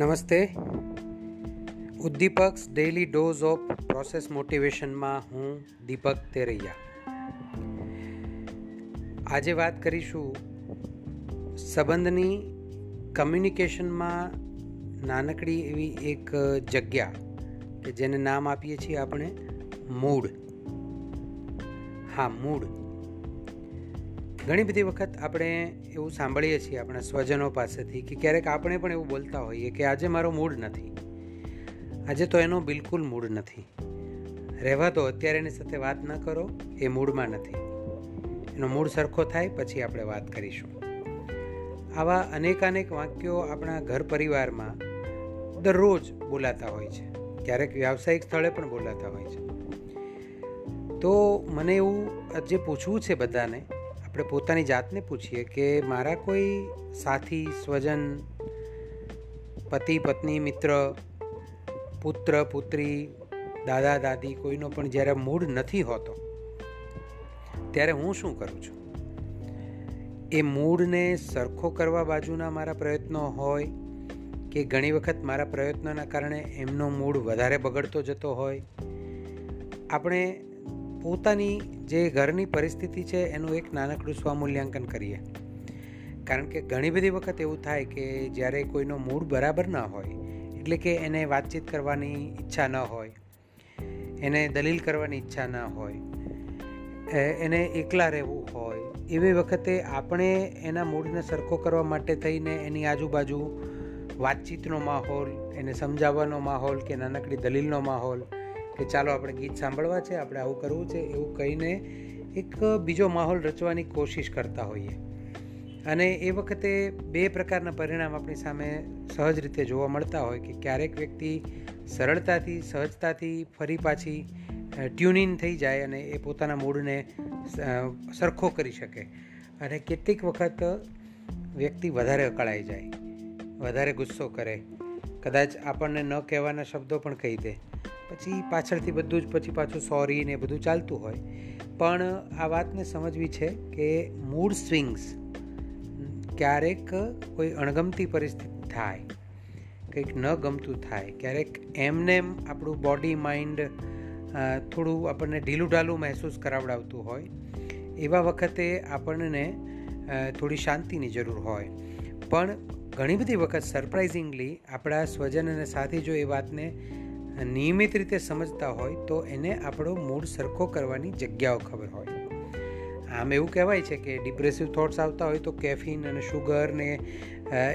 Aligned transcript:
નમસ્તે. 0.00 0.48
Uddipak's 2.00 2.68
daily 2.72 3.04
dose 3.04 3.42
of 3.42 3.58
process 3.58 4.30
મોટિવેશનમાં 4.30 5.22
હું 5.32 5.64
દીપક 5.86 6.16
તેરૈયા. 6.34 6.72
આજે 9.26 9.52
વાત 9.52 9.82
કરીશું 9.82 10.36
સંબંધની 11.56 12.42
કમ્યુનિકેશનમાં 13.12 14.30
નાનકડી 15.06 15.60
એવી 15.60 15.88
એક 15.88 16.30
જગ્યા 16.70 17.12
કે 17.84 17.92
જેને 17.92 18.18
નામ 18.18 18.48
આપીએ 18.48 18.76
છીએ 18.76 18.96
આપણે 18.96 19.30
મૂડ 19.90 20.26
હા 22.16 22.28
મૂડ 22.28 22.79
ઘણી 24.48 24.62
બધી 24.62 24.82
વખત 24.82 25.16
આપણે 25.20 25.72
એવું 25.92 26.10
સાંભળીએ 26.10 26.58
છીએ 26.58 26.78
આપણા 26.78 27.00
સ્વજનો 27.00 27.50
પાસેથી 27.50 28.02
કે 28.02 28.14
ક્યારેક 28.14 28.46
આપણે 28.46 28.76
પણ 28.76 28.92
એવું 28.92 29.08
બોલતા 29.08 29.40
હોઈએ 29.40 29.70
કે 29.70 29.84
આજે 29.84 30.08
મારો 30.08 30.30
મૂડ 30.30 30.58
નથી. 30.58 30.96
આજે 32.08 32.26
તો 32.26 32.38
એનો 32.38 32.60
બિલકુલ 32.60 33.02
મૂડ 33.02 33.30
નથી. 33.30 33.66
રહેવા 34.62 34.90
તો 34.90 35.04
અત્યારે 35.04 35.38
એની 35.38 35.50
સાથે 35.50 35.76
વાત 35.76 36.04
ન 36.04 36.20
કરો, 36.20 36.50
એ 36.78 36.88
મૂડમાં 36.88 37.28
નથી. 37.28 37.54
એનો 38.56 38.66
મૂડ 38.66 38.88
સરખો 38.88 39.24
થાય, 39.24 39.48
પછી 39.48 39.82
આપણે 39.82 40.02
વાત 40.02 40.32
કરીશું. 40.32 40.82
આવા 41.96 42.18
અનેકાનેક 42.18 42.92
વાક્યો 42.92 43.36
આપણા 43.36 43.80
ઘર 43.80 44.02
પરિવારમાં 44.02 44.78
દરરોજ 45.62 46.12
બોલાતા 46.12 46.66
હોય 46.66 46.86
છે. 46.86 47.12
ક્યારેક 47.44 47.74
વ્યાવસાયિક 47.74 48.22
સ્થળે 48.22 48.50
પણ 48.50 48.68
બોલાતા 48.68 49.08
હોય 49.08 49.24
છે. 49.24 49.46
તો 51.00 51.44
મને 51.48 51.76
એવું 51.76 52.10
જે 52.48 52.56
પૂછવું 52.56 53.00
છે 53.00 53.14
બધાને 53.14 53.62
આપણે 54.10 54.24
પોતાની 54.24 54.64
જાતને 54.64 55.00
પૂછીએ 55.00 55.44
કે 55.44 55.80
મારા 55.80 56.14
કોઈ 56.14 56.66
સાથી, 56.94 57.46
સ્વજન, 57.64 58.16
પતિ, 59.70 59.98
પત્ની, 59.98 60.38
મિત્ર, 60.38 60.94
પુત્ર, 62.02 62.44
પુત્રી, 62.44 63.08
દાદા, 63.66 63.98
દાદી 63.98 64.34
કોઈનો 64.34 64.68
પણ 64.68 64.88
જ્યારે 64.88 65.12
મૂડ 65.12 65.44
નથી 65.44 65.82
હોતો, 65.82 66.16
ત્યારે 67.70 67.92
હું 67.92 68.14
શું 68.14 68.38
કરું 68.38 68.62
છું? 68.62 68.94
એ 70.32 70.42
મૂડને 70.42 71.16
સરખો 71.16 71.70
કરવા 71.70 72.04
બાજુના 72.04 72.50
મારા 72.50 72.72
પ્રયત્નો 72.72 73.20
હોય 73.20 73.68
કે 74.52 74.64
ઘણી 74.64 74.92
વખત 74.92 75.16
મારા 75.16 75.44
પ્રયત્નોના 75.44 76.04
કારણે 76.04 76.38
એમનો 76.38 76.88
મૂડ 76.88 77.16
વધારે 77.16 77.56
બગડતો 77.56 78.02
જતો 78.02 78.34
હોય? 78.34 78.62
આપણે 79.90 80.44
પોતાની 81.02 81.54
જે 81.90 82.00
ઘરની 82.10 82.48
પરિસ્થિતિ 82.54 83.02
છે, 83.04 83.20
એનું 83.36 83.54
એક 83.56 83.68
નાનકડું 83.72 84.14
સ્વમૂલ્યાંકન 84.14 84.84
કરીએ. 84.84 85.18
કારણ 86.26 86.50
કે 86.52 86.60
ઘણી 86.70 86.90
બધી 86.90 87.10
વખત 87.10 87.40
એવું 87.40 87.62
થાય 87.62 87.86
કે 87.94 88.04
જ્યારે 88.28 88.60
કોઈનો 88.72 88.96
મૂડ 88.98 89.24
બરાબર 89.24 89.66
ન 89.68 89.76
હોય, 89.94 90.14
એટલે 90.58 90.76
કે 90.76 90.92
એને 91.06 91.20
વાતચીત 91.24 91.64
કરવાની 91.70 92.18
ઈચ્છા 92.18 92.68
ન 92.68 92.76
હોય, 92.92 93.14
એને 94.22 94.40
દલીલ 94.48 94.78
કરવાની 94.78 95.20
ઈચ્છા 95.22 95.46
ન 95.46 95.56
હોય 95.76 96.00
એને 97.44 97.60
એકલા 97.80 98.08
રહેવું 98.08 98.42
હોય, 98.54 98.82
એવી 99.10 99.32
વખતે 99.32 99.74
આપણે 99.98 100.28
એના 100.68 100.84
મૂડને 100.84 101.22
સરખો 101.22 101.56
કરવા 101.56 101.86
માટે 101.92 102.14
થઈને 102.14 102.54
એની 102.66 102.84
આજુબાજુ 102.84 103.40
વાતચીતનો 104.18 104.78
માહોલ, 104.90 105.30
એને 105.54 105.72
સમજાવવાનો 105.72 106.38
માહોલ 106.40 106.78
કે 106.88 106.96
નાનકડી 106.96 107.36
દલીલનો 107.36 107.80
માહોલ 107.80 108.20
કે 108.80 108.86
ચાલો 108.86 109.12
આપણે 109.12 109.32
ગીત 109.32 109.56
સાંભળવા 109.56 110.00
છે, 110.00 110.14
આપણે 110.14 110.40
આવું 110.40 110.60
કરવું 110.60 110.88
છે, 110.88 110.98
એવું 110.98 111.36
કહીને 111.36 111.70
એક 112.36 112.56
બીજો 112.84 113.08
માહોલ 113.08 113.40
રચવાની 113.42 113.84
કોશિશ 113.84 114.30
કરતા 114.30 114.64
હોઈએ. 114.64 114.94
અને 115.86 116.06
એ 116.08 116.30
વખતે 116.30 116.70
બે 116.90 117.28
પ્રકારના 117.28 117.70
પરિણામ 117.70 118.14
આપણી 118.14 118.34
સામે 118.34 118.68
સહજ 119.16 119.40
રીતે 119.40 119.64
જોવા 119.64 119.88
મળતા 119.88 120.20
હોય 120.20 120.40
કે 120.40 120.52
ક્યારેક 120.52 120.98
વ્યક્તિ 120.98 121.32
સરળતાથી, 121.86 122.62
સહજતાથી 122.62 123.46
ફરી 123.58 123.76
પાછી 123.76 124.18
ટ્યુનિંગ 124.96 125.38
થઈ 125.38 125.56
જાય 125.56 125.82
અને 125.82 126.00
એ 126.00 126.18
પોતાના 126.18 126.56
મૂડને 126.56 126.96
સરખો 128.18 128.48
કરી 128.48 128.72
શકે. 128.72 129.02
અને 129.60 129.78
કેટલીક 129.78 130.24
વખત 130.24 130.62
વ્યક્તિ 131.56 131.90
વધારે 131.90 132.24
અકળાઈ 132.24 132.62
જાય, 132.62 132.92
વધારે 133.58 133.92
ગુસ્સો 133.92 134.28
કરે. 134.28 134.62
કદાચ 135.22 135.56
આપણને 135.64 136.02
ન 136.02 136.20
કહેવાના 136.20 136.62
શબ્દો 136.62 136.98
પણ 136.98 137.14
કહી 137.14 137.36
દે. 137.36 137.54
પછી 138.10 138.42
પાછળથી 138.50 138.90
બધું 138.90 139.22
જ, 139.22 139.32
પછી 139.32 139.50
પાછું 139.50 139.82
સોરી 139.82 140.24
ને 140.24 140.36
બધું 140.36 140.60
ચાલતું 140.60 141.02
હોય. 141.02 141.20
પણ 141.78 142.02
આ 142.38 142.46
વાતને 142.46 142.84
સમજવી 142.84 143.28
છે 143.28 143.48
કે 143.72 143.88
મૂડ 144.24 144.52
સ્વિંગ્સ 144.52 145.06
ક્યારેક 146.38 146.90
કોઈ 147.36 147.50
અણગમતી 147.62 148.06
પરિસ્થિતિ 148.06 148.68
થાય, 148.68 149.02
કંઈક 149.92 150.10
ન 150.16 150.26
ગમતું 150.34 150.76
થાય, 150.82 151.14
ક્યારેક 151.20 151.60
એમનેમ 151.78 152.26
આપણું 152.48 152.82
બોડી 152.82 153.14
માઇન્ડ 153.14 153.60
થોડું 154.72 155.08
આપણને 155.10 155.40
ઢીલું 155.40 155.70
ઢાલું 155.70 156.00
મહેસૂસ 156.00 156.38
કરાવડાવતું 156.38 157.08
હોય, 157.08 157.26
એવા 157.98 158.20
વખતે 158.20 158.68
આપણને 158.80 159.44
થોડી 160.38 160.56
શાંતિની 160.56 161.10
જરૂર 161.10 161.40
હોય. 161.40 161.68
પણ 162.30 162.50
ઘણી 162.96 163.16
બધી 163.16 163.36
વખત 163.36 163.64
સરપ્રાઇઝિંગલી 163.64 164.52
આપણા 164.68 165.04
સ્વજન 165.04 165.50
અને 165.54 165.64
સાથી 165.64 166.00
જો 166.00 166.14
એ 166.14 166.24
વાતને 166.24 166.66
નિયમિત 167.52 167.96
રીતે 167.96 168.18
સમજતા 168.18 168.70
હોય 168.70 168.94
તો 169.08 169.20
એને 169.26 169.52
આપણો 169.54 169.94
મૂડ 169.94 170.24
સરખો 170.24 170.66
કરવાની 170.66 171.12
જગ્યાઓ 171.12 171.58
ખબર 171.58 171.86
હોય. 171.86 172.06
આમ 173.10 173.32
એવું 173.32 173.50
કહેવાય 173.50 173.82
છે 173.82 173.96
કે 173.96 174.18
ડિપ્રેસિવ 174.18 174.72
થોટ્સ 174.72 175.00
આવતા 175.00 175.26
હોય 175.26 175.38
તો 175.38 175.52
કેફીન 175.52 176.06
અને 176.06 176.20
શુગર 176.20 176.72
ને 176.72 176.88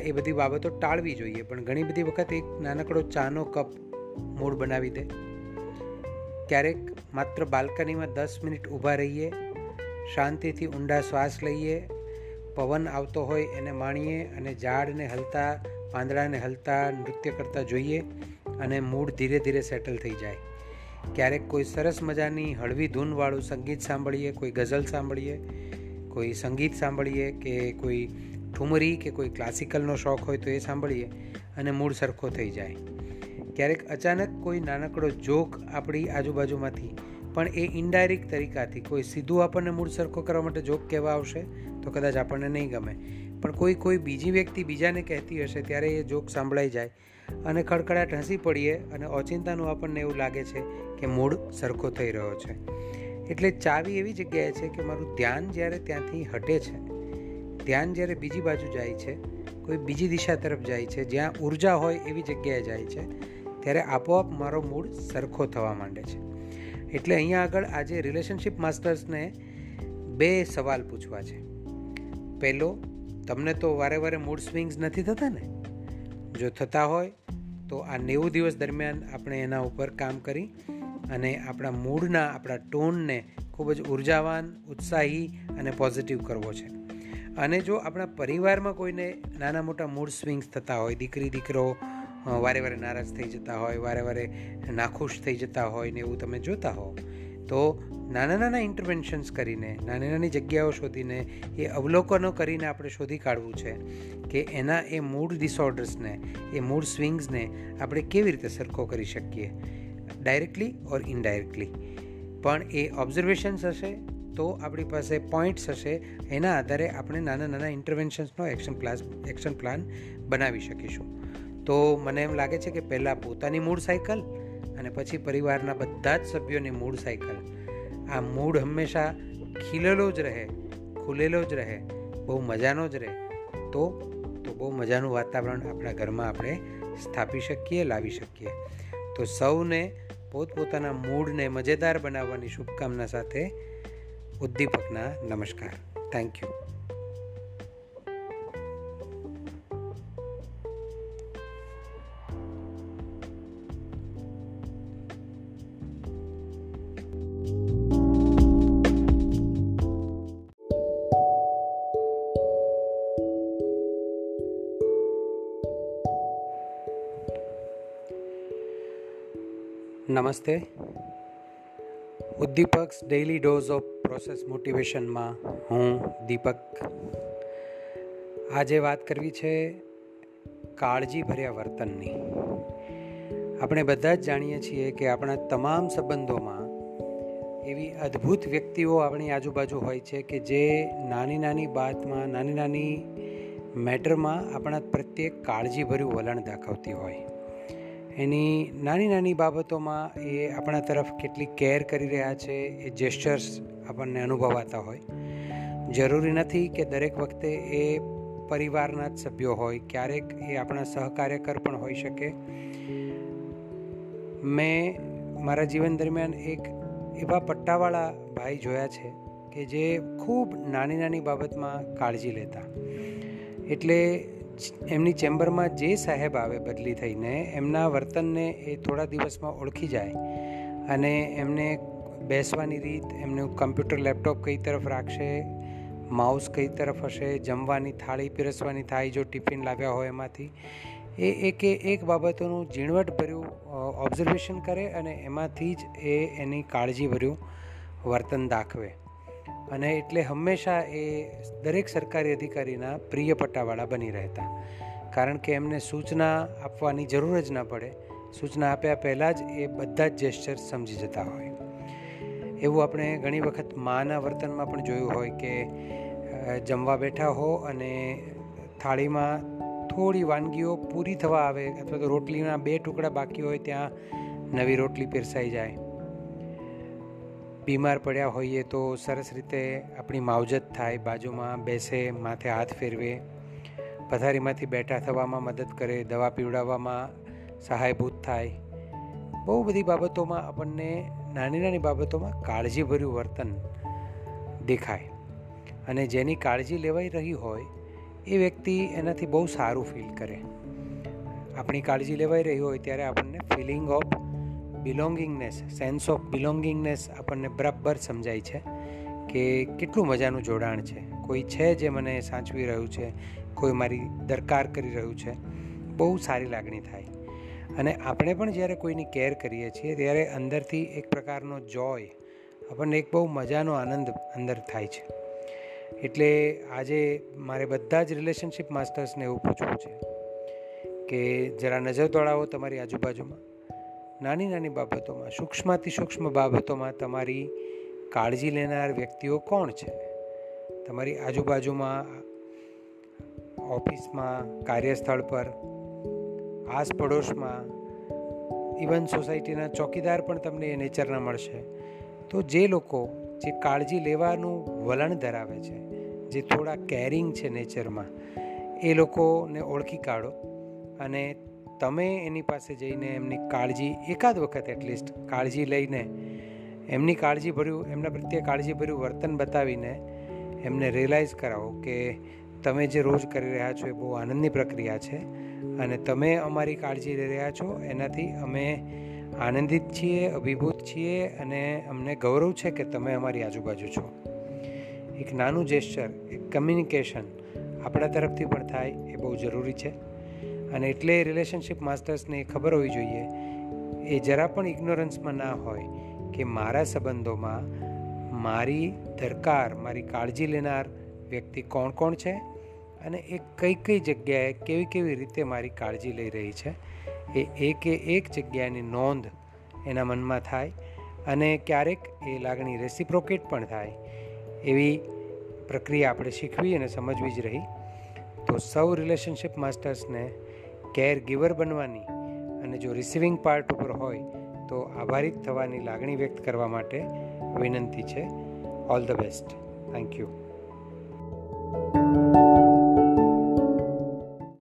એ 0.04 0.12
બધી 0.12 0.32
બાબતો 0.32 0.70
ટાળવી 0.70 1.16
જોઈએ. 1.16 1.42
પણ 1.42 1.64
ઘણી 1.64 1.84
બધી 1.84 2.04
વખત 2.04 2.34
એક 2.34 2.48
નાનકડો 2.62 3.02
ચાનો 3.02 3.44
કપ 3.44 3.70
મૂડ 4.40 4.54
બનાવી 4.54 4.90
દે. 4.90 5.04
ક્યારેક 6.50 6.78
માત્ર 7.14 7.46
બાલ્કનીમાં 7.46 8.14
દસ 8.14 8.40
મિનિટ 8.44 8.68
ઊભા 8.68 8.96
રહીએ, 8.96 9.30
શાંતિથી 10.16 10.68
ઊંડા 10.68 11.02
શ્વાસ 11.02 11.38
લઈએ, 11.44 11.78
પવન 12.56 12.88
આવતો 12.88 13.26
હોય 13.26 13.44
એને 13.58 13.72
માણીએ 13.72 14.20
અને 14.38 14.54
ઝાડને 14.54 15.08
હલતા, 15.08 15.52
પાંદડાને 15.92 16.40
હલતા 16.40 16.92
નૃત્ય 16.92 17.32
કરતા 17.32 17.62
જોઈએ. 17.62 18.04
અને 18.62 18.80
મૂડ 18.80 19.12
ધીરે 19.12 19.40
ધીરે 19.40 19.62
સેટલ 19.62 19.98
થઈ 19.98 20.10
જાય. 20.10 20.36
ક્યારેક 21.16 21.48
કોઈ 21.48 21.64
સરસ 21.64 22.04
મજાની 22.04 22.54
હળવી 22.54 22.88
ધૂનવાળું 22.88 23.42
સંગીત 23.42 23.82
સાંભળીએ, 23.82 24.32
કોઈ 24.32 24.52
ગઝલ 24.52 24.86
સાંભળીએ, 24.86 25.38
કોઈ 26.10 26.34
સંગીત 26.34 26.76
સાંભળીએ 26.76 27.32
કે 27.32 27.72
કોઈ 27.72 28.08
ઠુમરી 28.58 28.96
કે 28.96 29.10
કોઈ 29.10 29.30
ક્લાસિકલનો 29.30 29.96
શોખ 29.96 30.24
હોય 30.24 30.38
તો 30.38 30.50
એ 30.50 30.60
સાંભળીએ 30.60 31.08
અને 31.58 31.72
મૂડ 31.72 31.94
સરખો 31.94 32.30
થઈ 32.30 32.50
જાય. 32.50 32.76
ક્યારેક 33.56 33.88
અચાનક 33.88 34.44
કોઈ 34.44 34.60
નાનકડો 34.60 35.10
જોક 35.10 35.62
આપણી 35.64 36.08
આજુબાજુમાંથી, 36.10 36.96
પણ 37.34 37.48
એ 37.48 37.66
ઇન્ડાયરેક્ટ 37.78 38.32
તરીકાથી 38.32 38.82
કોઈ 38.82 39.04
સીધું 39.04 39.44
આપણને 39.44 39.70
મૂડ 39.70 39.90
સરખો 39.90 40.22
કરવા 40.22 40.42
માટે 40.42 40.62
જોક 40.62 40.90
કહેવા 40.90 41.12
આવશે, 41.12 41.42
તો 41.84 41.92
કદાચ 41.92 42.18
આપણને 42.18 42.48
નહીં 42.48 42.70
ગમે. 42.70 42.96
પણ 43.42 43.52
કોઈ 43.52 43.74
કોઈ 43.74 43.98
બીજી 43.98 44.32
વ્યક્તિ 44.32 44.64
બીજાને 44.64 45.02
કહેતી 45.02 45.44
હશે, 45.44 45.62
ત્યારે 45.62 45.88
એ 45.88 46.04
જોક 46.04 46.30
સાંભળાઈ 46.30 46.70
જાય 46.70 46.90
અને 47.46 47.64
ખડખડાટ 47.64 48.14
હસી 48.14 48.38
પડીએ 48.38 48.76
અને 48.76 49.06
ઓચિંતાનું 49.06 49.70
આપણને 49.70 50.00
એવું 50.00 50.16
લાગે 50.16 50.44
છે 50.44 50.62
કે 51.00 51.06
મૂડ 51.06 51.38
સરખો 51.52 51.90
થઈ 51.90 52.12
રહ્યો 52.12 52.34
છે. 52.34 52.76
એટલે 53.30 53.52
ચાવી 53.52 53.98
એવી 53.98 54.14
જગ્યાએ 54.14 54.52
છે 54.52 54.68
કે 54.68 54.84
મારું 54.84 55.16
ધ્યાન 55.16 55.52
જ્યારે 55.52 55.80
ત્યાંથી 55.80 56.24
હટે 56.24 56.60
છે, 56.60 56.76
ધ્યાન 57.66 57.94
જ્યારે 57.94 58.16
બીજી 58.16 58.42
બાજુ 58.42 58.74
જાય 58.74 58.94
છે, 58.94 59.16
કોઈ 59.64 59.78
બીજી 59.78 60.08
દિશા 60.08 60.36
તરફ 60.36 60.60
જાય 60.60 60.86
છે, 60.86 61.04
જ્યાં 61.04 61.34
ઊર્જા 61.42 61.76
હોય 61.76 61.96
એવી 61.96 62.22
જગ્યાએ 62.22 62.62
જાય 62.62 62.86
છે, 62.86 63.20
ત્યારે 63.62 63.82
આપોઆપ 63.82 64.32
મારો 64.32 64.62
મૂડ 64.62 64.92
સરખો 64.92 65.46
થવા 65.46 65.74
માંડે 65.74 66.04
છે. 66.04 66.20
એટલે 66.92 67.16
અહીંયા 67.16 67.42
આગળ 67.42 67.64
આજે 67.64 68.02
રિલેશનશિપ 68.02 68.60
માસ્ટર્સને 68.60 69.34
બે 70.08 70.44
સવાલ 70.44 70.88
પૂછવા 70.88 71.22
છે. 71.22 71.40
પહેલો, 72.40 72.78
તમને 73.28 73.54
તો 73.54 73.78
વારે 73.78 73.98
વારે 73.98 74.18
મૂડ 74.18 74.40
સ્વિંગ્સ 74.40 74.78
નથી 74.78 75.04
થતા 75.04 75.30
ને? 75.30 75.55
જો 76.36 76.50
થતા 76.50 76.86
હોય, 76.86 77.12
તો 77.70 77.78
આ 77.78 77.98
નેવું 77.98 78.32
દિવસ 78.32 78.56
દરમિયાન 78.56 79.04
આપણે 79.14 79.42
એના 79.42 79.60
ઉપર 79.60 79.90
કામ 79.90 80.20
કરી 80.20 80.46
અને 81.12 81.38
આપણા 81.38 81.72
મૂડના, 81.72 82.26
આપણા 82.28 82.58
ટોનને 82.58 83.24
ખૂબ 83.54 83.74
જ 83.74 83.82
ઉર્જાવાન, 83.82 84.54
ઉત્સાહી 84.68 85.28
અને 85.60 85.72
પોઝિટિવ 85.72 86.24
કરવો 86.24 86.54
છે. 86.54 86.68
અને 87.36 87.60
જો 87.60 87.76
આપણા 87.76 88.06
પરિવારમાં 88.06 88.74
કોઈને 88.74 89.08
નાના 89.40 89.62
મોટા 89.62 89.88
મૂડ 89.88 90.10
સ્વિંગ્સ 90.10 90.50
થતા 90.50 90.78
હોય, 90.78 90.96
દીકરી, 90.96 91.30
દીકરો 91.30 91.76
વારે 92.26 92.60
વારે 92.60 92.76
નારાજ 92.76 93.14
થઈ 93.14 93.24
જતા 93.24 93.58
હોય, 93.58 93.78
વારે 93.78 94.02
વારે 94.02 94.30
નાખુશ 94.74 95.20
થઈ 95.22 95.36
જતા 95.36 95.66
હોય 95.66 95.92
ને 95.92 96.00
એવું 96.00 96.18
તમે 96.18 96.40
જોતા 96.40 96.72
હો, 96.72 96.98
તો 97.48 97.60
નાના 98.12 98.38
નાના 98.38 98.60
ઇન્ટરવેન્શન્સ 98.60 99.32
કરીને, 99.32 99.78
નાની 99.86 100.10
નાની 100.10 100.30
જગ્યાઓ 100.30 100.72
શોધીને, 100.72 101.20
એ 101.58 101.66
અવલોકનો 101.66 102.32
કરીને 102.32 102.66
આપણે 102.66 102.90
શોધી 102.90 103.18
કાઢવું 103.18 103.54
છે 103.54 103.72
કે 104.30 104.40
એના 104.52 104.80
એ 104.80 105.00
મૂડ 105.00 105.34
ડિસઓર્ડર્સને 105.34 106.20
એ 106.54 106.60
મૂડ 106.60 106.84
સ્વિંગ્સને 106.84 107.74
આપણે 107.82 108.02
કેવી 108.02 108.32
રીતે 108.32 108.48
સરખો 108.48 108.86
કરી 108.86 109.06
શકીએ 109.06 109.52
ડાયરેક્ટલી 110.22 110.74
ઓર 110.92 111.02
ઇનડાયરેક્ટલી 111.08 111.72
પણ 112.42 112.62
એ 112.72 112.90
ઓબ્ઝર્વેશન્સ 112.90 113.66
હશે 113.66 113.98
તો 114.36 114.50
આપણી 114.50 114.84
પાસે 114.84 115.18
પોઈન્ટ્સ 115.18 115.70
હશે, 115.70 115.90
એના 116.32 116.58
આધારે 116.58 116.90
આપણે 116.90 117.20
નાના 117.20 117.48
નાના 117.48 117.68
ઇન્ટરવેન્શન્સનો 117.68 118.48
એક્શન 118.48 118.74
પ્લાસ 118.74 119.04
એક્શન 119.28 119.54
પ્લાન 119.54 119.90
બનાવી 120.30 120.60
શકીશું. 120.60 121.16
તો 121.66 122.02
મને 122.04 122.24
એમ 122.24 122.34
લાગે 122.34 122.58
છે 122.58 122.72
કે 122.72 122.80
પહેલાં 122.80 123.22
પોતાની 123.22 123.60
મૂળ 123.60 123.80
સાયકલ 123.80 124.22
અને 124.80 124.90
પછી 124.90 125.18
પરિવારના 125.18 125.74
બધા 125.74 126.18
જ 126.18 126.26
સભ્યોની 126.26 126.70
મૂળ 126.70 126.96
સાયકલ 126.96 127.65
આ 128.12 128.22
મૂડ 128.22 128.58
હંમેશા 128.58 129.14
ખીલેલો 129.72 130.12
જ 130.12 130.20
રહે, 130.20 130.48
ખુલેલો 131.06 131.44
જ 131.44 131.54
રહે, 131.54 131.82
બહુ 132.26 132.42
મજાનો 132.42 132.88
જ 132.88 132.96
રહે. 132.96 133.08
તો 133.72 134.12
તો 134.46 134.54
બહુ 134.54 134.72
મજાનું 134.72 135.12
વાતાવરણ 135.12 135.62
આપણા 135.62 135.92
ઘરમાં 135.92 136.28
આપણે 136.28 136.60
સ્થાપી 137.04 137.40
શકીએ, 137.40 137.84
લાવી 137.84 138.10
શકીએ. 138.10 138.48
તો 139.16 139.24
સૌને 139.24 139.96
પોતપોતાના 140.32 140.94
મૂડને 140.94 141.48
મજેદાર 141.48 142.00
બનાવવાની 142.00 142.48
શુભકામના 142.48 143.06
સાથે 143.06 143.52
ઉદ્દીપકના 144.42 145.26
નમસ્કાર. 145.28 145.70
થેન્ક 146.12 146.44
યુ 146.44 146.75
નમસ્તે. 170.10 170.62
Uddipak's 172.40 173.04
daily 173.08 173.40
dose 173.40 173.72
of 173.72 173.84
process 173.84 174.44
મોટિવેશનમાં 174.48 175.48
હું 175.72 176.02
દીપક. 176.26 176.56
આજે 178.54 178.80
વાત 178.80 179.08
કરવી 179.08 179.32
છે 179.32 179.74
કાળજીભર્યા 180.76 181.52
વર્તનની. 181.52 182.12
આપણે 183.62 183.84
બધા 183.84 184.16
જ 184.16 184.22
જાણીએ 184.22 184.60
છીએ 184.60 184.92
કે 184.92 185.08
આપણા 185.08 185.36
તમામ 185.36 185.88
સંબંધોમાં 185.88 186.64
એવી 187.66 187.92
અદ્ભુત 187.92 188.48
વ્યક્તિઓ 188.48 188.98
આપણી 188.98 189.30
આજુબાજુ 189.30 189.80
હોય 189.80 190.00
છે 190.00 190.22
કે 190.22 190.40
જે 190.40 190.90
નાની 191.10 191.38
નાની 191.38 191.68
બાતમાં, 191.68 192.28
નાની 192.28 192.54
નાની 192.54 193.04
મેટરમાં 193.76 194.56
આપણા 194.56 194.80
પ્રત્યે 194.80 195.30
કાળજીભર્યું 195.30 196.14
વલણ 196.14 196.42
દાખવતી 196.42 196.92
હોય. 196.92 197.26
એની 198.18 198.72
નાની 198.84 199.08
નાની 199.08 199.34
બાબતોમાં 199.34 200.20
એ 200.20 200.50
આપણા 200.50 200.80
તરફ 200.80 201.06
કેટલી 201.22 201.46
કેર 201.46 201.84
કરી 201.84 202.08
રહ્યા 202.08 202.36
છે 202.36 202.54
એ 202.54 202.90
જેસ્ચર્સ 202.90 203.60
આપણને 203.90 204.22
અનુભવાતા 204.22 204.80
હોય. 204.80 205.00
જરૂરી 205.94 206.32
નથી 206.32 206.68
કે 206.68 206.86
દરેક 206.86 207.18
વખતે 207.18 207.48
એ 207.54 208.00
પરિવારના 208.50 209.08
જ 209.08 209.18
સભ્યો 209.18 209.54
હોય, 209.54 209.80
ક્યારેક 209.90 210.24
એ 210.50 210.56
આપણા 210.56 210.84
સહકાર્યકર 210.84 211.58
પણ 211.58 211.78
હોઈ 211.78 211.94
શકે. 211.94 212.34
મેં 214.44 215.00
મારા 215.46 215.64
જીવન 215.64 215.98
દરમિયાન 215.98 216.34
એક 216.34 216.60
એવા 217.18 217.40
પટ્ટાવાળા 217.40 218.12
ભાઈ 218.12 218.58
જોયા 218.58 218.88
છે 218.88 219.14
કે 219.54 219.66
જે 219.66 220.00
ખૂબ 220.26 220.56
નાની 220.72 220.98
નાની 220.98 221.20
બાબતમાં 221.20 221.96
કાળજી 221.96 222.32
લેતા. 222.32 222.62
એટલે 223.70 224.28
એમની 224.88 225.14
ચેમ્બરમાં 225.14 225.76
જે 225.76 225.90
સાહેબ 225.96 226.38
આવે 226.38 226.58
બદલી 226.60 226.96
થઈને, 227.02 227.34
એમના 227.56 227.88
વર્તનને 227.88 228.46
એ 228.72 228.76
થોડા 228.76 229.06
દિવસમાં 229.06 229.62
ઓળખી 229.62 229.88
જાય 229.88 230.24
અને 230.90 231.14
એમને 231.44 231.68
બેસવાની 232.28 232.80
રીત, 232.80 233.08
એમનું 233.24 233.54
કમ્પ્યુટર 233.56 234.00
લેપટોપ 234.00 234.44
કઈ 234.46 234.58
તરફ 234.58 234.88
રાખશે, 234.88 235.30
માઉસ 236.12 236.50
કઈ 236.50 236.68
તરફ 236.80 237.06
હશે, 237.06 237.30
જમવાની 237.40 237.96
થાળી 238.04 238.30
પીરસવાની 238.30 238.84
થાય 238.84 239.10
જો 239.10 239.24
ટિફિન 239.24 239.64
લાવ્યા 239.64 239.96
હોય 240.00 240.16
એમાંથી, 240.16 240.50
એ 241.20 241.32
એકે 241.50 241.72
એક 241.94 242.04
બાબતોનું 242.04 242.68
ઝીણવટભર્યું 242.76 243.48
ઓબ્ઝર્વેશન 244.06 244.60
કરે 244.60 244.86
અને 244.92 245.14
એમાંથી 245.24 245.74
જ 245.76 245.82
એ 246.14 246.16
એની 246.44 246.64
કાળજીભર્યું 246.72 247.38
વર્તન 248.06 248.48
દાખવે. 248.48 248.92
અને 249.72 249.92
એટલે 249.94 250.22
હંમેશા 250.22 250.80
એ 250.82 251.04
દરેક 251.64 251.88
સરકારી 251.90 252.34
અધિકારીના 252.34 252.98
પ્રિય 252.98 253.34
પટ્ટાવાળા 253.34 253.86
બની 253.86 254.12
રહેતા. 254.12 254.48
કારણ 255.14 255.38
કે 255.38 255.54
એમને 255.54 255.80
સૂચના 255.80 256.48
આપવાની 256.64 257.06
જરૂર 257.06 257.42
જ 257.42 257.52
ન 257.52 257.64
પડે. 257.64 257.92
સૂચના 258.40 258.72
આપ્યા 258.72 258.96
પહેલાં 258.96 259.34
જ 259.34 259.42
એ 259.52 259.68
બધા 259.68 260.08
જ 260.08 260.16
જેસ્ચર 260.16 260.56
સમજી 260.56 260.96
જતા 260.96 261.24
હોય. 261.24 261.52
એવું 262.62 262.84
આપણે 262.84 263.18
ઘણી 263.18 263.40
વખત 263.40 263.76
માના 263.78 264.20
વર્તનમાં 264.20 264.72
પણ 264.72 264.84
જોયું 264.84 265.14
હોય 265.14 265.30
કે 265.30 265.54
જમવા 266.60 266.98
બેઠા 266.98 267.28
હો 267.30 267.56
અને 267.56 268.24
થાળીમાં 268.82 269.56
થોડી 269.88 270.24
વાનગીઓ 270.24 270.76
પૂરી 270.76 271.16
થવા 271.16 271.40
આવે 271.40 271.68
અથવા 271.68 271.98
તો 271.98 272.08
રોટલીના 272.08 272.58
બે 272.58 272.78
ટુકડા 272.78 273.10
બાકી 273.10 273.42
હોય 273.42 273.58
ત્યાં 273.58 273.92
નવી 274.54 274.76
રોટલી 274.76 275.06
પીરસાઈ 275.06 275.50
જાય. 275.50 275.78
બીમાર 277.66 277.98
પડ્યા 277.98 278.28
હોઈએ 278.28 278.64
તો 278.64 278.96
સરસ 278.96 279.30
રીતે 279.34 279.82
આપણી 279.98 280.20
માવજત 280.20 280.72
થાય, 280.76 280.98
બાજુમાં 280.98 281.64
બેસે, 281.64 282.12
માથે 282.12 282.50
હાથ 282.50 282.74
ફેરવે, 282.74 283.22
પથારીમાંથી 284.10 284.66
બેઠા 284.66 285.00
થવામાં 285.00 285.44
મદદ 285.44 285.66
કરે, 285.78 286.04
દવા 286.04 286.30
પીવડાવવામાં 286.30 287.10
સહાયભૂત 287.62 288.24
થાય. 288.24 288.52
બહુ 289.46 289.64
બધી 289.64 289.84
બાબતોમાં 289.84 290.42
આપણને, 290.42 291.12
નાની 291.34 291.60
નાની 291.60 291.78
બાબતોમાં 291.78 292.42
કાળજીભર્યું 292.42 293.14
વર્તન 293.14 293.56
દેખાય. 294.66 295.10
અને 295.88 296.08
જેની 296.08 296.36
કાળજી 296.36 296.78
લેવાઈ 296.78 297.10
રહી 297.10 297.32
હોય, 297.32 297.66
એ 298.28 298.38
વ્યક્તિ 298.38 298.80
એનાથી 298.80 299.26
બહુ 299.26 299.46
સારું 299.46 299.86
ફીલ 299.86 300.16
કરે. 300.18 300.42
આપણી 301.58 301.82
કાળજી 301.82 302.16
લેવાઈ 302.16 302.44
રહી 302.44 302.60
હોય 302.60 302.78
ત્યારે 302.78 303.04
આપણને 303.04 303.40
feeling 303.56 303.90
of 303.90 304.25
belongingness 304.86 305.64
sense 305.78 306.10
of 306.10 306.22
belongingness 306.22 307.10
આપણને 307.10 307.48
બરાબર 307.48 307.96
સમજાય 307.96 308.42
છે 308.42 308.62
કે 309.30 309.66
કેટલું 309.66 310.08
મજાનું 310.08 310.44
જોડાણ 310.44 310.82
છે. 310.82 311.04
કોઈ 311.28 311.44
છે 311.44 311.76
જે 311.76 311.90
મને 311.90 312.22
સાચવી 312.22 312.66
રહ્યું 312.66 312.92
છે, 312.92 313.12
કોઈ 313.54 313.72
મારી 313.72 314.00
દરકાર 314.28 314.68
કરી 314.68 314.90
રહ્યું 314.90 315.18
છે. 315.18 315.32
બહુ 315.98 316.18
સારી 316.18 316.46
લાગણી 316.46 316.80
થાય. 316.80 317.04
અને 317.78 317.94
આપણે 317.94 318.34
પણ 318.34 318.52
જ્યારે 318.52 318.76
કોઈની 318.76 319.06
કેર 319.06 319.34
કરીએ 319.34 319.70
છીએ 319.70 319.96
ત્યારે 319.96 320.28
અંદરથી 320.28 320.84
એક 320.84 321.10
પ્રકારનો 321.10 321.60
જોય 321.60 322.12
આપણને 322.72 322.98
એક 322.98 323.14
બહુ 323.14 323.28
મજાનો 323.28 323.74
આનંદ 323.74 324.10
અંદર 324.10 324.58
થાય 324.72 324.88
છે. 324.88 325.08
એટલે 325.96 326.64
આજે 326.78 327.26
મારે 327.38 327.66
બધા 327.66 328.04
જ 328.04 328.14
રિલેશનશિપ 328.14 328.72
માસ્ટર્સને 328.72 329.24
એવું 329.24 329.40
પૂછવું 329.40 329.76
છે 329.76 330.00
કે 331.08 331.50
જરા 331.58 331.80
નજર 331.80 332.08
દોડાવો 332.08 332.46
તમારી 332.46 332.80
આજુબાજુમાં. 332.80 333.55
નાની 334.22 334.48
નાની 334.48 334.70
બાબતોમાં, 334.70 335.30
સૂક્ષ્મથી 335.30 335.90
સૂક્ષ્મ 335.90 336.30
બાબતોમાં 336.30 336.98
તમારી 336.98 337.50
કાળજી 338.10 338.52
લેનાર 338.52 338.94
વ્યક્તિઓ 338.94 339.40
કોણ 339.40 339.72
છે? 339.72 339.94
તમારી 340.88 341.18
આજુબાજુમાં 341.18 342.06
ઓફિસમાં, 343.68 344.60
કાર્યસ્થળ 344.64 345.22
પર, 345.22 345.46
આસપડોશમાં, 346.74 347.66
ઇવન 348.82 349.06
સોસાયટીના 349.06 349.68
ચોકીદાર 349.68 350.22
પણ 350.22 350.38
તમને 350.38 350.68
એ 350.68 350.76
નેચરના 350.76 351.20
મળશે. 351.20 351.64
તો 352.30 352.42
જે 352.42 352.68
લોકો 352.68 353.10
જે 353.38 353.60
કાળજી 353.60 354.00
લેવાનું 354.00 354.86
વલણ 354.86 355.14
ધરાવે 355.14 355.60
છે, 355.60 355.78
જે 356.30 356.42
થોડા 356.42 356.76
કેરિંગ 356.76 357.34
છે 357.34 357.50
નેચરમાં 357.50 358.06
એ 358.80 358.94
લોકોને 358.94 359.62
ઓળખી 359.62 359.98
કાઢો 359.98 360.30
અને 361.00 361.36
તમે 361.80 362.26
એની 362.26 362.42
પાસે 362.42 362.76
જઈને 362.76 363.08
એમની 363.08 363.38
કાળજી 363.38 363.96
એકાદ 364.10 364.40
વખત 364.40 364.70
એટલીસ્ટ 364.70 365.14
કાળજી 365.30 365.66
લઈને 365.66 366.10
એમની 366.90 367.16
કાળજીભર્યું, 367.16 367.88
એમના 367.88 368.10
પ્રત્યે 368.10 368.42
કાળજીભર્યું 368.42 369.00
વર્તન 369.00 369.38
બતાવીને 369.38 369.94
એમને 370.64 370.90
રિયલાઇઝ 370.90 371.36
કરાવો 371.36 371.82
કે 371.82 372.18
તમે 372.64 372.88
જે 372.88 373.02
રોજ 373.02 373.26
કરી 373.26 373.52
રહ્યા 373.52 373.74
છો 373.74 373.88
એ 373.88 373.92
બહુ 373.92 374.12
આનંદની 374.12 374.50
પ્રક્રિયા 374.50 374.98
છે 374.98 375.18
અને 375.78 375.98
તમે 375.98 376.36
અમારી 376.36 376.76
કાળજી 376.76 377.16
લઈ 377.16 377.28
રહ્યા 377.28 377.52
છો. 377.52 377.82
એનાથી 377.84 378.32
અમે 378.32 378.84
આનંદિત 379.40 379.82
છીએ, 379.82 380.28
અભિભૂત 380.28 380.80
છીએ 380.80 381.28
અને 381.28 381.84
અમને 381.90 382.16
ગૌરવ 382.16 382.54
છે 382.54 382.72
કે 382.72 382.84
તમે 382.84 383.14
અમારી 383.14 383.44
આજુબાજુ 383.44 383.88
છો. 383.88 384.24
એક 385.20 385.34
નાનું 385.34 385.66
જેસ્ચર 385.66 386.10
એક 386.32 386.52
કમ્યુનિકેશન 386.52 387.24
આપણા 387.86 388.08
તરફથી 388.08 388.46
પણ 388.46 388.68
થાય 388.68 388.90
એ 388.90 389.16
બહુ 389.16 389.36
જરૂરી 389.36 389.74
છે. 389.74 390.15
અને 390.76 390.90
એટલે 390.90 391.24
રિલેશનશિપ 391.24 391.82
માસ્ટર્સને 391.82 392.44
ખબર 392.44 392.74
હોવી 392.74 392.90
જોઈએ. 392.90 393.24
એ 394.16 394.20
જરા 394.20 394.48
પણ 394.48 394.68
ઇગ્નોરન્સમાં 394.68 395.34
ના 395.34 395.52
હોય 395.52 395.84
કે 396.34 396.44
મારા 396.44 396.84
સંબંધોમાં 396.84 397.86
મારી 398.42 398.94
દરકાર, 399.20 399.76
મારી 399.76 400.02
કાળજી 400.02 400.48
લેનાર 400.48 400.86
વ્યક્તિ 401.30 401.62
કોણ 401.62 401.92
કોણ 401.92 402.16
છે 402.16 402.32
અને 403.06 403.18
એ 403.18 403.40
કઈ 403.58 403.74
કઈ 403.74 404.00
જગ્યાએ 404.00 404.54
કેવી 404.54 404.86
કેવી 404.86 405.16
રીતે 405.16 405.44
મારી 405.44 405.70
કાળજી 405.70 406.12
લઈ 406.12 406.30
રહી 406.30 406.52
છે. 406.52 406.74
એ 407.40 407.48
એકે 407.58 407.94
એક 407.94 408.32
જગ્યાની 408.32 408.82
નોંધ 408.82 409.26
એના 409.88 410.04
મનમાં 410.04 410.40
થાય 410.40 410.72
અને 411.28 411.58
ક્યારેક 411.58 411.98
એ 412.28 412.40
લાગણી 412.40 412.78
રેસિપ્રોકેટ 412.78 413.42
પણ 413.50 413.66
થાય. 413.66 413.92
એવી 414.64 415.00
પ્રક્રિયા 415.68 416.10
આપણે 416.10 416.32
શીખવી 416.32 416.76
અને 416.76 416.88
સમજવી 416.88 417.32
જ 417.32 417.40
રહી. 417.40 417.60
તો 418.48 418.58
સૌ 418.58 418.94
રિલેશનશિપ 418.94 419.58
માસ્ટર્સને 419.58 420.32
કેર 420.96 421.24
ગિવર 421.24 421.54
બનવાની 421.54 422.00
અને 422.64 422.78
જો 422.78 422.94
રિસીવિંગ 422.94 423.40
પાર્ટ 423.44 423.74
ઉપર 423.74 423.92
હોય 423.92 424.20
તો 424.70 424.82
આભારિત 424.82 425.42
થવાની 425.42 425.80
લાગણી 425.80 426.16
વ્યક્ત 426.16 426.46
કરવા 426.46 426.68
માટે 426.68 427.04
વિનંતી 427.60 428.04
છે. 428.04 428.24
All 428.88 429.06
the 429.06 429.12
best 429.12 429.48
thank 429.94 430.20
you 430.20 430.28